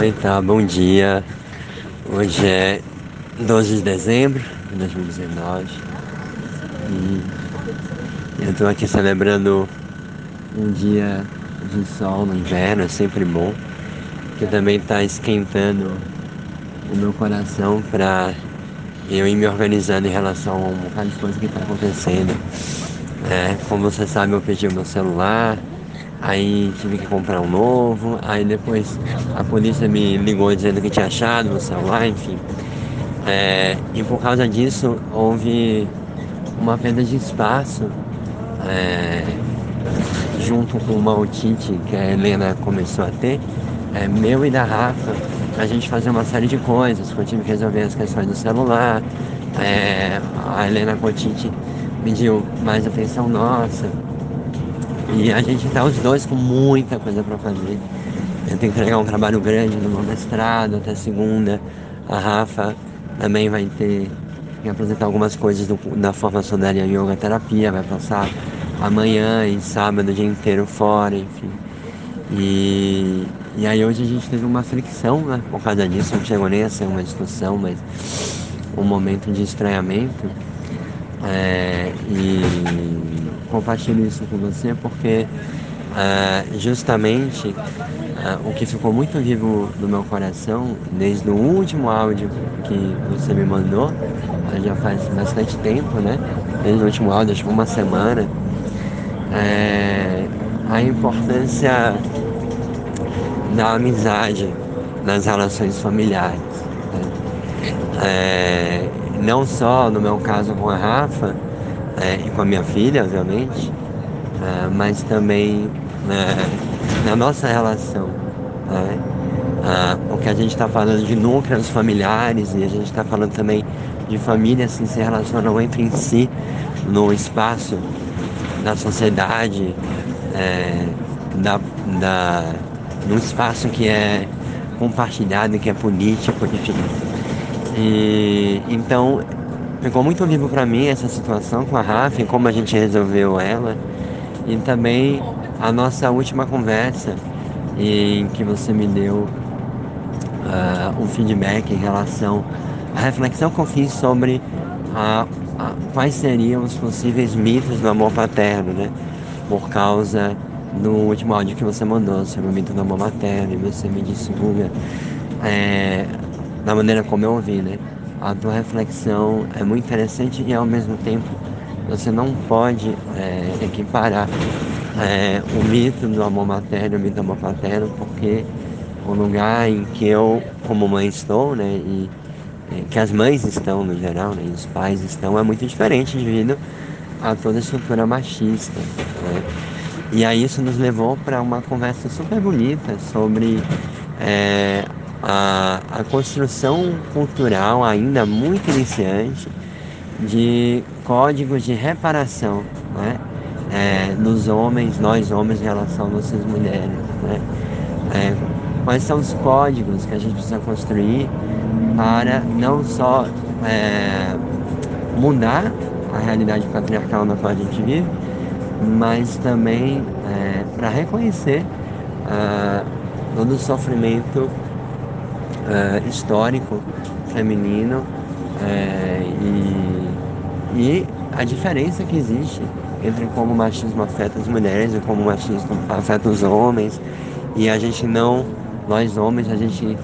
[0.00, 1.22] Oi, tá, bom dia.
[2.10, 2.80] Hoje é
[3.38, 5.66] 12 de dezembro de 2019
[6.88, 7.22] e
[8.46, 9.68] eu tô aqui celebrando
[10.56, 11.22] um dia
[11.70, 13.54] de sol no inverno, é sempre bom,
[14.38, 15.92] que também tá esquentando
[16.90, 18.32] o meu coração para
[19.10, 22.34] eu ir me organizando em relação a um bocado de coisa que tá acontecendo.
[23.30, 25.58] É, como você sabe, eu perdi o meu celular,
[26.22, 28.98] Aí tive que comprar um novo, aí depois
[29.34, 32.38] a polícia me ligou dizendo que tinha achado meu celular, enfim.
[33.26, 35.88] É, e por causa disso houve
[36.60, 37.90] uma perda de espaço
[38.68, 39.24] é,
[40.40, 43.40] junto com uma otite que a Helena começou a ter,
[43.94, 45.14] é, meu e da Rafa,
[45.58, 49.02] a gente fazer uma série de coisas, eu tive que resolver as questões do celular,
[49.58, 50.20] é,
[50.54, 51.50] a Helena com otite
[52.04, 53.86] pediu mais atenção nossa.
[55.16, 57.78] E a gente tá os dois com muita coisa para fazer.
[58.48, 61.60] Eu tenho que entregar um trabalho grande no meu mestrado até segunda.
[62.08, 62.74] A Rafa
[63.18, 64.10] também vai ter
[64.62, 68.28] que apresentar algumas coisas do, da formação dela em yoga terapia, vai passar
[68.80, 71.50] amanhã e sábado o dia inteiro fora, enfim.
[72.32, 75.40] E, e aí hoje a gente teve uma fricção, né?
[75.50, 77.76] Por causa disso, não chegou nem a ser uma discussão, mas
[78.76, 80.30] um momento de estranhamento.
[81.24, 83.19] É, e
[83.50, 85.26] compartilho isso com você porque
[85.90, 92.30] uh, justamente uh, o que ficou muito vivo no meu coração desde o último áudio
[92.64, 96.18] que você me mandou, uh, já faz bastante tempo, né?
[96.62, 98.26] Desde o último áudio, acho que uma semana,
[99.32, 100.26] é
[100.70, 101.94] a importância
[103.56, 104.48] da amizade
[105.04, 106.40] nas relações familiares.
[106.92, 107.72] Né?
[108.02, 108.88] É,
[109.20, 111.34] não só no meu caso com a Rafa,
[112.00, 113.72] é, e com a minha filha, obviamente,
[114.42, 115.70] é, mas também
[116.06, 116.34] né,
[117.04, 118.08] na nossa relação.
[118.68, 118.98] Né?
[120.10, 123.62] o que a gente está falando de núcleos familiares e a gente está falando também
[124.08, 126.30] de famílias que se relacionam entre si
[126.88, 127.78] no espaço
[128.64, 129.74] da sociedade,
[130.34, 130.86] é,
[131.36, 131.60] da,
[132.00, 132.44] da,
[133.16, 134.26] espaço que é
[134.78, 136.74] compartilhado, que é político, enfim.
[137.76, 139.20] E, então
[139.82, 143.76] ficou muito vivo para mim essa situação com a Rafa, como a gente resolveu ela.
[144.46, 145.22] E também
[145.60, 147.14] a nossa última conversa
[147.78, 149.26] em que você me deu
[150.44, 152.44] uh, um feedback em relação
[152.94, 154.40] à reflexão que eu fiz sobre
[154.94, 155.26] a,
[155.58, 158.90] a, quais seriam os possíveis mitos do amor paterno, né?
[159.48, 160.36] Por causa
[160.82, 164.02] do último áudio que você mandou sobre o mito do amor materno, e você me
[164.02, 164.70] disse, Guga,
[165.44, 166.06] é,
[166.64, 167.78] da maneira como eu ouvi, né?
[168.20, 171.26] A tua reflexão é muito interessante e ao mesmo tempo
[171.88, 174.28] você não pode é, equiparar
[175.00, 178.44] é, o mito do amor materno, o mito do amor paterno, porque
[179.06, 182.10] o lugar em que eu, como mãe, estou, né, e
[182.72, 186.16] é, que as mães estão no geral, né, e os pais estão, é muito diferente
[186.16, 186.56] devido
[187.22, 188.78] a toda a estrutura machista.
[188.78, 189.42] Né?
[190.12, 193.60] E aí isso nos levou para uma conversa super bonita sobre
[194.20, 194.84] é,
[195.22, 199.48] a, a construção cultural ainda muito iniciante
[200.20, 202.62] de códigos de reparação
[202.94, 203.16] né?
[203.72, 206.90] É, nos homens, nós homens em relação às nossas mulheres.
[207.22, 207.40] Né?
[208.12, 208.34] É,
[208.84, 211.28] quais são os códigos que a gente precisa construir
[211.96, 213.26] para não só
[213.64, 214.36] é,
[215.16, 215.72] mudar
[216.12, 218.06] a realidade patriarcal na qual a gente vive,
[218.98, 221.64] mas também é, para reconhecer
[222.26, 222.84] uh,
[223.36, 224.48] todo o sofrimento
[225.66, 226.80] uh, histórico
[227.32, 228.04] feminino uh,
[230.76, 231.06] e, e
[231.36, 232.62] a diferença que existe
[233.02, 237.00] entre como o machismo afeta as mulheres e como o machismo afeta os homens
[237.56, 238.44] e a gente não,
[238.88, 239.96] nós homens, a gente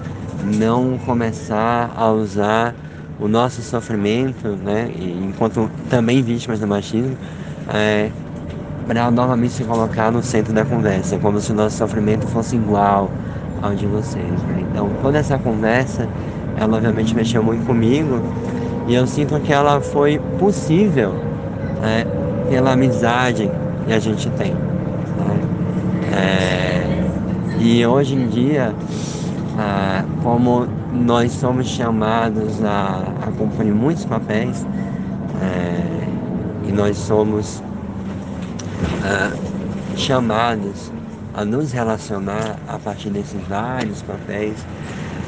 [0.44, 2.74] não começar a usar
[3.18, 7.16] o nosso sofrimento, né, enquanto também vítimas do machismo,
[7.72, 8.10] é,
[8.86, 13.10] para novamente se colocar no centro da conversa, como se o nosso sofrimento fosse igual,
[13.62, 14.24] ao de vocês.
[14.24, 14.65] Né?
[14.76, 16.06] Então toda essa conversa,
[16.54, 18.20] ela obviamente mexeu muito comigo
[18.86, 21.14] e eu sinto que ela foi possível
[21.80, 22.04] né,
[22.50, 23.50] pela amizade
[23.86, 24.52] que a gente tem.
[24.52, 25.40] Né?
[26.12, 27.06] É,
[27.58, 28.74] e hoje em dia,
[30.22, 34.66] como nós somos chamados a, a cumprir muitos papéis
[35.40, 37.62] é, e nós somos
[39.02, 39.32] ah,
[39.96, 40.92] chamados
[41.36, 44.66] a nos relacionar a partir desses vários papéis,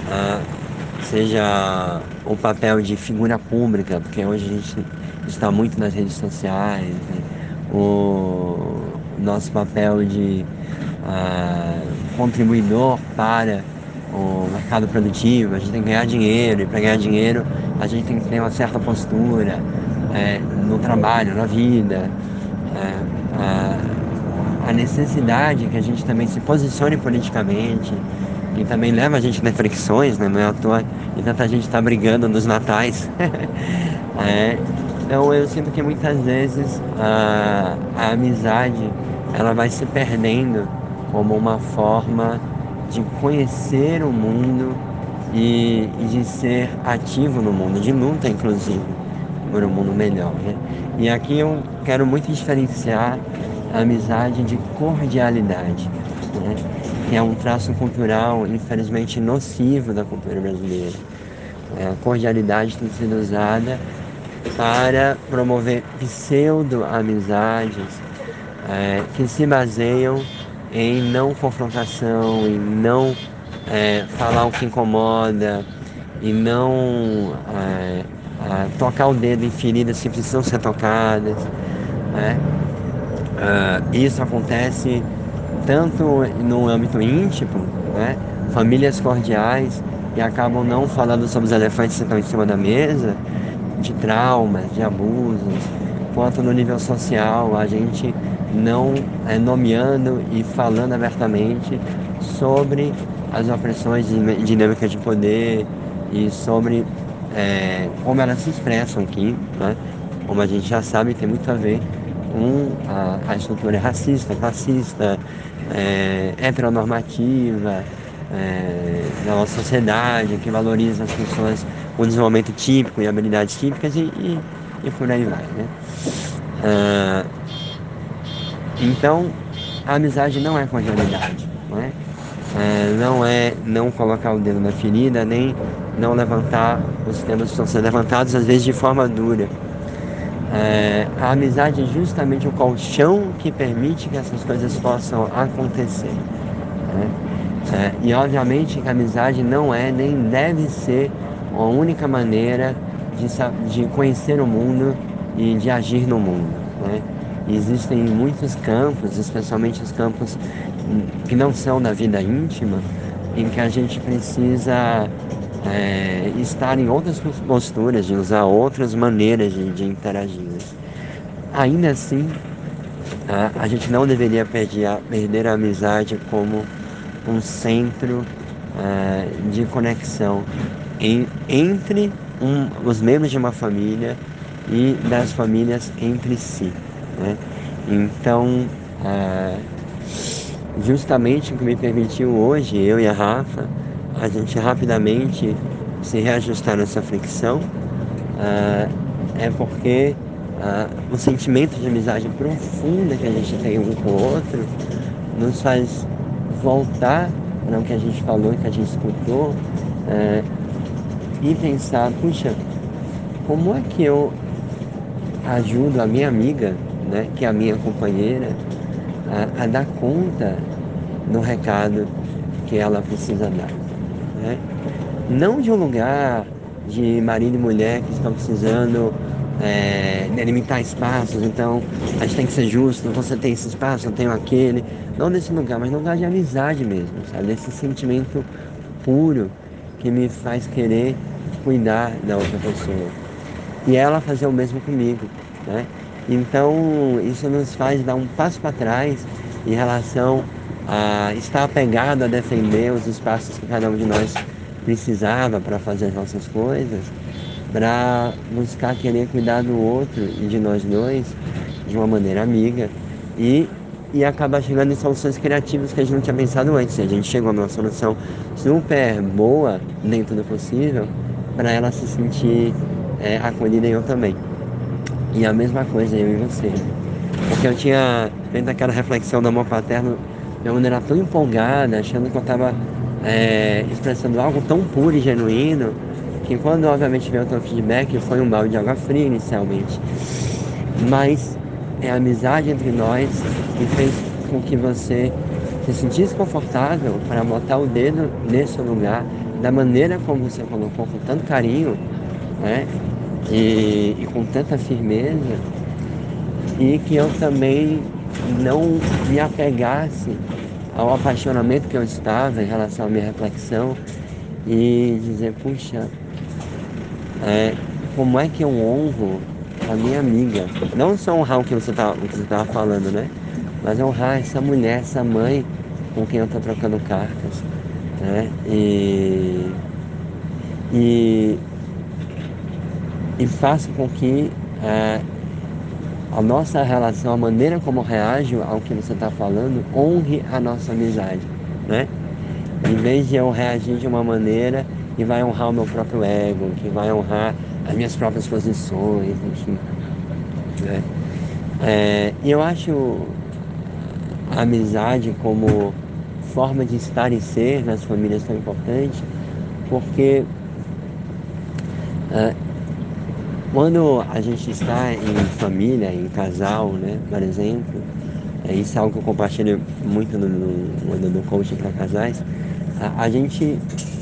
[0.08, 4.86] uh, seja o papel de figura pública, porque hoje a gente
[5.26, 7.22] está muito nas redes sociais, né?
[7.72, 8.82] o
[9.18, 10.44] nosso papel de
[11.04, 13.62] uh, contribuidor para
[14.12, 17.44] o mercado produtivo, a gente tem que ganhar dinheiro, e para ganhar dinheiro
[17.80, 19.60] a gente tem que ter uma certa postura
[20.14, 22.10] é, no trabalho, na vida.
[22.74, 27.92] É, a, a necessidade que a gente também se posicione politicamente,
[28.58, 30.28] e também leva a gente a reflexões, né?
[30.28, 30.82] não é à toa
[31.16, 33.08] e tanta gente está brigando nos natais.
[34.18, 34.58] é,
[35.04, 38.90] então eu sinto que muitas vezes a, a amizade
[39.34, 40.68] ela vai se perdendo
[41.12, 42.40] como uma forma
[42.90, 44.74] de conhecer o mundo
[45.32, 48.80] e, e, de ser ativo no mundo, de luta inclusive,
[49.50, 50.32] por um mundo melhor.
[50.44, 50.54] Né?
[50.98, 53.18] E aqui eu quero muito diferenciar
[53.72, 55.88] a amizade de cordialidade,
[56.42, 56.56] né?
[57.12, 60.96] É um traço cultural, infelizmente, nocivo da cultura brasileira.
[61.78, 63.78] É, a cordialidade tem sido usada
[64.56, 67.76] para promover pseudo-amizades
[68.68, 70.20] é, que se baseiam
[70.72, 73.14] em não confrontação, em não
[73.70, 75.64] é, falar o que incomoda,
[76.20, 78.02] e não é,
[78.78, 81.36] tocar o dedo em feridas que precisam ser tocadas.
[82.14, 82.38] Né?
[83.38, 85.02] Uh, isso acontece
[85.68, 86.02] tanto
[86.42, 87.58] no âmbito íntimo,
[87.94, 88.16] né?
[88.54, 89.82] famílias cordiais
[90.16, 93.14] e acabam não falando sobre os elefantes que estão em cima da mesa,
[93.78, 95.62] de traumas, de abusos,
[96.14, 98.14] quanto no nível social, a gente
[98.54, 98.94] não
[99.28, 101.78] é, nomeando e falando abertamente
[102.18, 102.90] sobre
[103.30, 104.06] as opressões
[104.42, 105.66] dinâmicas de poder
[106.10, 106.82] e sobre
[107.36, 109.76] é, como elas se expressam aqui, né?
[110.26, 111.78] como a gente já sabe, tem muito a ver
[112.32, 115.18] com a, a estrutura racista, classista,
[115.74, 117.84] é, heteronormativa
[118.32, 121.66] é, da nossa sociedade, que valoriza as pessoas
[121.96, 124.38] com desenvolvimento típico e habilidades típicas e, e,
[124.84, 125.42] e por aí vai.
[125.42, 125.66] Né?
[126.62, 127.24] Ah,
[128.80, 129.30] então,
[129.86, 131.90] a amizade não é cordialidade, não é?
[132.56, 132.96] é?
[132.98, 135.54] não é não colocar o dedo na ferida, nem
[135.98, 139.48] não levantar os temas que estão sendo levantados, às vezes de forma dura.
[140.54, 146.12] É, a amizade é justamente o colchão que permite que essas coisas possam acontecer.
[146.94, 147.10] Né?
[147.72, 151.10] É, e obviamente que a amizade não é nem deve ser
[151.54, 152.74] a única maneira
[153.18, 153.26] de,
[153.72, 154.96] de conhecer o mundo
[155.36, 156.48] e de agir no mundo.
[156.86, 157.02] Né?
[157.50, 160.38] existem muitos campos, especialmente os campos
[161.26, 162.78] que não são da vida íntima,
[163.36, 165.08] em que a gente precisa
[165.70, 170.42] é, estar em outras posturas, de usar outras maneiras de, de interagir.
[171.52, 172.28] Ainda assim,
[173.28, 176.64] a, a, gente não deveria perder a, perder a amizade como
[177.26, 178.24] um centro
[178.78, 180.42] é, de conexão
[181.00, 184.16] em, entre um, os membros de uma família
[184.70, 186.72] e das famílias entre si.
[187.18, 187.36] Né?
[187.88, 188.66] Então,
[189.04, 189.56] é,
[190.84, 193.66] justamente o que me permitiu hoje, eu e a Rafa,
[194.20, 195.54] a gente rapidamente
[196.02, 197.60] se reajustar nessa fricção,
[198.38, 198.88] é,
[199.46, 200.14] é porque
[200.60, 204.64] é, o sentimento de amizade profunda que a gente tem um com o outro
[205.38, 206.06] nos faz
[206.62, 207.30] voltar
[207.66, 209.54] para o que a gente falou, que a gente escutou,
[210.08, 210.42] é,
[211.42, 212.54] e pensar, puxa,
[213.46, 214.32] como é que eu
[215.46, 216.74] ajudo a minha amiga
[217.08, 218.48] né, que é a minha companheira,
[219.30, 220.56] a, a dar conta
[221.30, 222.06] do recado
[222.66, 223.77] que ela precisa dar.
[225.30, 226.46] Não de um lugar
[226.88, 229.12] de marido e mulher que estão precisando
[229.60, 231.82] é, delimitar espaços, então
[232.18, 234.82] a gente tem que ser justo, você tem esse espaço, eu tenho aquele.
[235.18, 237.44] Não desse lugar, mas lugar de amizade mesmo, sabe?
[237.44, 238.42] Desse sentimento
[239.04, 239.50] puro
[239.98, 241.14] que me faz querer
[241.62, 243.10] cuidar da outra pessoa.
[243.86, 245.26] E ela fazer o mesmo comigo,
[245.66, 245.84] né?
[246.26, 249.26] Então, isso nos faz dar um passo para trás
[249.66, 250.42] em relação
[250.86, 254.34] a estar apegado a defender os espaços que cada um de nós
[254.88, 257.00] precisava para fazer as nossas coisas,
[257.70, 261.26] para buscar querer cuidar do outro e de nós dois
[261.86, 262.88] de uma maneira amiga
[263.36, 263.68] e,
[264.14, 266.98] e acabar chegando em soluções criativas que a gente não tinha pensado antes.
[266.98, 268.16] A gente chegou numa solução
[268.56, 271.06] super boa dentro do possível
[271.54, 272.72] para ela se sentir
[273.20, 274.34] é, acolhida e eu também.
[275.34, 276.72] E a mesma coisa eu e você.
[277.50, 280.16] Porque eu tinha feito aquela reflexão do amor paterno
[280.62, 282.74] de uma maneira tão empolgada, achando que eu estava
[283.24, 285.92] é, expressando algo tão puro e genuíno,
[286.44, 290.00] que quando obviamente veio o teu feedback foi um balde de água fria inicialmente.
[291.08, 291.58] Mas
[292.00, 293.28] é a amizade entre nós
[293.76, 294.12] que fez
[294.50, 295.32] com que você
[295.84, 299.24] se sentisse confortável para botar o dedo nesse lugar,
[299.62, 301.96] da maneira como você colocou, com tanto carinho,
[302.62, 302.86] né?
[303.50, 305.58] e, e com tanta firmeza,
[306.78, 308.00] e que eu também
[308.60, 310.30] não me apegasse
[310.98, 313.96] ao apaixonamento que eu estava em relação à minha reflexão
[314.66, 316.08] e dizer, puxa,
[317.46, 317.72] é,
[318.16, 319.40] como é que eu honro
[319.88, 320.66] a minha amiga?
[320.96, 323.28] Não só honrar o que você tá, estava falando, né?
[323.84, 325.64] Mas honrar essa mulher, essa mãe
[326.16, 327.62] com quem eu estou trocando cartas.
[328.20, 328.50] Né?
[328.66, 329.70] E,
[330.92, 331.58] e,
[333.38, 334.50] e faço com que
[334.82, 335.20] é,
[336.38, 340.92] a nossa relação, a maneira como reage ao que você está falando, honre a nossa
[340.92, 341.40] amizade,
[341.88, 342.06] né?
[342.88, 346.70] Em vez de eu reagir de uma maneira que vai honrar o meu próprio ego,
[346.76, 347.56] que vai honrar
[347.88, 349.76] as minhas próprias posições, enfim.
[350.80, 351.02] Né?
[351.82, 353.18] É, eu acho
[354.56, 355.92] a amizade como
[356.54, 359.24] forma de estar e ser nas famílias tão importante,
[359.88, 360.44] porque
[362.30, 362.54] é,
[363.72, 368.00] quando a gente está em família, em casal, né, por exemplo,
[368.66, 372.42] é, isso é algo que eu compartilho muito no, no, no coaching para casais,
[373.00, 373.78] a, a, gente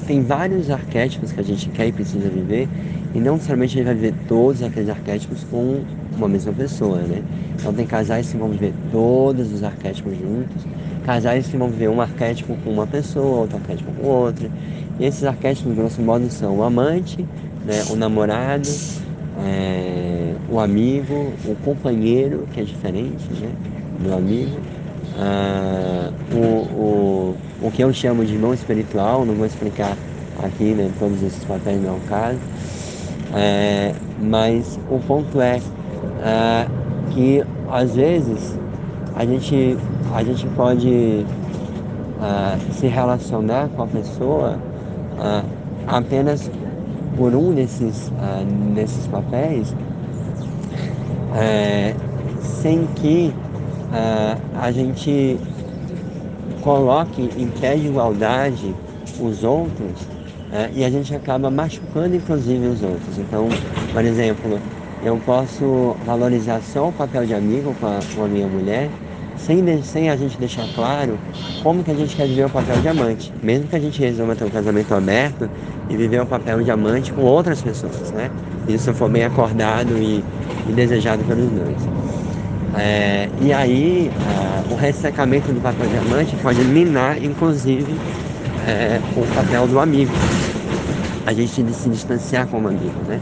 [0.06, 2.68] tem vários arquétipos que a gente quer e precisa viver,
[3.14, 5.82] e não necessariamente a gente vai viver todos aqueles arquétipos com
[6.16, 7.22] uma mesma pessoa, né?
[7.54, 10.66] Então tem casais que vão viver todos os arquétipos juntos,
[11.04, 14.50] casais que vão viver um arquétipo com uma pessoa, outro arquétipo com outra.
[14.98, 17.24] E esses arquétipos, grosso modo, são o amante,
[17.64, 18.68] né, o namorado,
[19.44, 23.50] é, o amigo, o companheiro, que é diferente né,
[24.00, 24.58] do amigo,
[25.18, 29.96] ah, o, o, o que eu chamo de irmão espiritual, não vou explicar
[30.42, 32.38] aqui né, todos esses papéis não é o caso,
[33.34, 35.60] é, mas o ponto é,
[36.22, 36.66] é
[37.12, 38.58] que às vezes
[39.14, 39.76] a gente,
[40.14, 41.24] a gente pode
[42.20, 44.58] ah, se relacionar com a pessoa
[45.18, 45.42] ah,
[45.86, 46.50] apenas
[47.16, 48.10] por um desses,
[48.74, 49.74] desses papéis,
[51.34, 51.94] é,
[52.40, 53.32] sem que
[53.86, 55.38] uh, a gente
[56.62, 58.74] coloque em pé de igualdade
[59.20, 60.02] os outros
[60.50, 63.18] uh, e a gente acaba machucando inclusive os outros.
[63.18, 63.48] Então,
[63.92, 64.58] por exemplo,
[65.02, 68.90] eu posso valorizar só o papel de amigo com a, com a minha mulher
[69.46, 71.16] sem, sem a gente deixar claro
[71.62, 73.32] como que a gente quer viver o papel de amante.
[73.42, 75.48] Mesmo que a gente resolva ter um casamento aberto
[75.88, 78.28] e viver o papel de amante com outras pessoas, né?
[78.68, 80.22] Isso for bem acordado e,
[80.68, 81.76] e desejado pelos dois.
[82.76, 87.94] É, e aí, é, o ressecamento do papel de amante pode minar, inclusive,
[88.66, 90.12] é, o papel do amigo.
[91.24, 93.20] A gente se distanciar como amigo, né?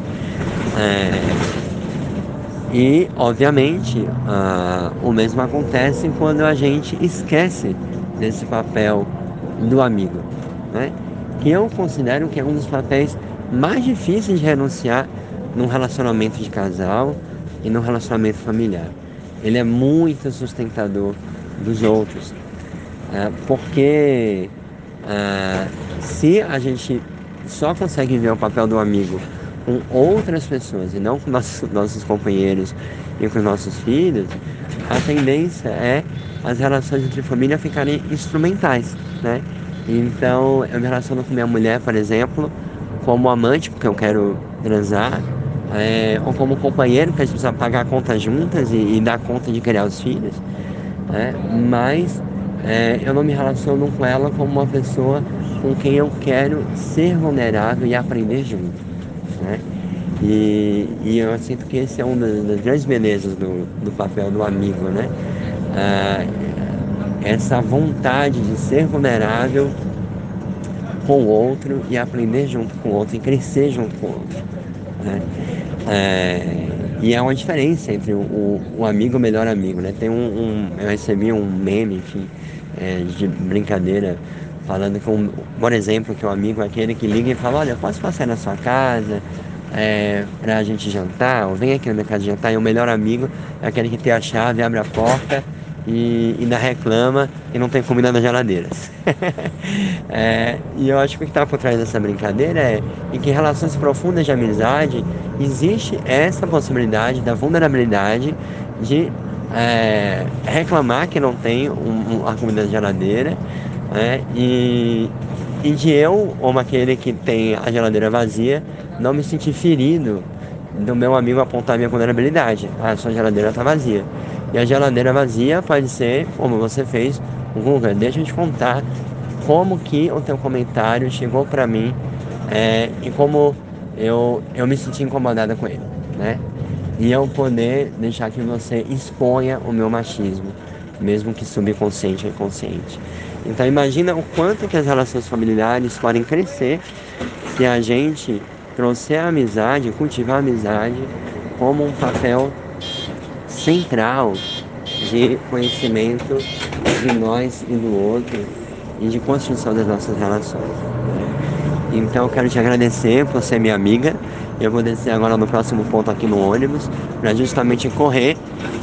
[0.76, 1.63] É,
[2.74, 7.68] e, obviamente, uh, o mesmo acontece quando a gente esquece
[8.18, 9.06] desse papel
[9.70, 10.18] do amigo,
[10.72, 10.90] né?
[11.40, 13.16] que eu considero que é um dos papéis
[13.52, 15.06] mais difíceis de renunciar
[15.54, 17.14] num relacionamento de casal
[17.62, 18.88] e num relacionamento familiar.
[19.44, 21.14] Ele é muito sustentador
[21.64, 24.50] dos outros, uh, porque
[25.04, 27.00] uh, se a gente
[27.46, 29.20] só consegue ver o papel do amigo
[29.64, 32.74] com outras pessoas e não com nossos, nossos companheiros
[33.20, 34.28] e com nossos filhos,
[34.88, 36.04] a tendência é
[36.42, 39.40] as relações entre família ficarem instrumentais, né?
[39.88, 42.50] Então eu me relaciono com minha mulher, por exemplo,
[43.04, 45.20] como amante, porque eu quero transar,
[45.74, 49.18] é, ou como companheiro, porque a gente precisa pagar a conta juntas e, e dar
[49.18, 50.34] conta de criar os filhos,
[51.10, 51.34] né?
[51.68, 52.22] mas
[52.64, 55.22] é, eu não me relaciono com ela como uma pessoa
[55.60, 58.93] com quem eu quero ser vulnerável e aprender junto.
[59.44, 59.60] Né?
[60.22, 64.42] E, e eu sinto que esse é uma das, grandes belezas do, do papel do
[64.42, 65.08] amigo, né?
[65.76, 66.24] Ah,
[67.22, 69.70] essa vontade de ser vulnerável
[71.06, 74.38] com o outro e aprender junto com o outro e crescer junto com o outro.
[75.02, 75.20] Né?
[75.88, 76.66] É,
[77.02, 79.92] e é uma diferença entre o, o, o, amigo e o melhor amigo, né?
[79.98, 82.26] Tem um, um eu recebi um meme, enfim,
[82.80, 84.16] é, de brincadeira
[84.66, 85.28] falando com,
[85.58, 88.36] por exemplo, que o amigo é aquele que liga e fala, olha, posso passar na
[88.36, 89.20] sua casa
[89.74, 93.28] é, pra gente jantar, ou vem aqui na minha casa jantar, e o melhor amigo
[93.62, 95.42] é aquele que tem a chave, abre a porta
[95.86, 98.68] e ainda reclama e não tem comida na geladeira.
[100.08, 103.30] é, e eu acho que o que está por trás dessa brincadeira é em que
[103.30, 105.04] relações profundas de amizade
[105.38, 108.34] existe essa possibilidade da vulnerabilidade
[108.80, 109.12] de
[109.54, 113.36] é, reclamar que não tem um, um, a comida na geladeira
[113.94, 114.20] né?
[114.34, 115.08] E,
[115.62, 118.62] e de eu, ou aquele que tem a geladeira vazia,
[118.98, 120.22] não me sentir ferido
[120.80, 122.68] do meu amigo apontar minha vulnerabilidade.
[122.82, 124.04] Ah, sua geladeira está vazia.
[124.52, 127.22] E a geladeira vazia pode ser, como você fez,
[127.54, 128.82] Guga, deixa eu te contar
[129.46, 131.94] como que o teu comentário chegou para mim
[132.50, 133.54] é, e como
[133.96, 135.80] eu, eu me senti incomodada com ele,
[136.18, 136.38] né?
[136.98, 140.52] E eu poder deixar que você exponha o meu machismo
[141.00, 142.98] mesmo que subconsciente ou inconsciente.
[143.46, 146.80] Então imagina o quanto que as relações familiares podem crescer
[147.56, 148.42] se a gente
[148.74, 151.08] trouxer a amizade, cultivar a amizade
[151.58, 152.52] como um papel
[153.46, 154.32] central
[155.10, 156.38] de conhecimento
[157.00, 158.38] de nós e do outro
[159.00, 160.94] e de construção das nossas relações.
[161.92, 164.14] Então eu quero te agradecer por ser minha amiga.
[164.58, 166.88] Eu vou descer agora no próximo ponto aqui no ônibus
[167.20, 168.36] para justamente correr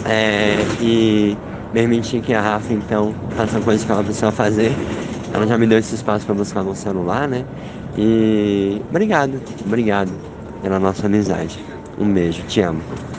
[0.05, 1.37] é, e
[1.71, 4.75] permitir que a Rafa então faça coisas que ela precisa fazer.
[5.33, 7.45] Ela já me deu esse espaço para buscar no celular, né?
[7.97, 10.11] E obrigado, obrigado
[10.61, 11.59] pela nossa amizade.
[11.97, 13.10] Um beijo, te amo.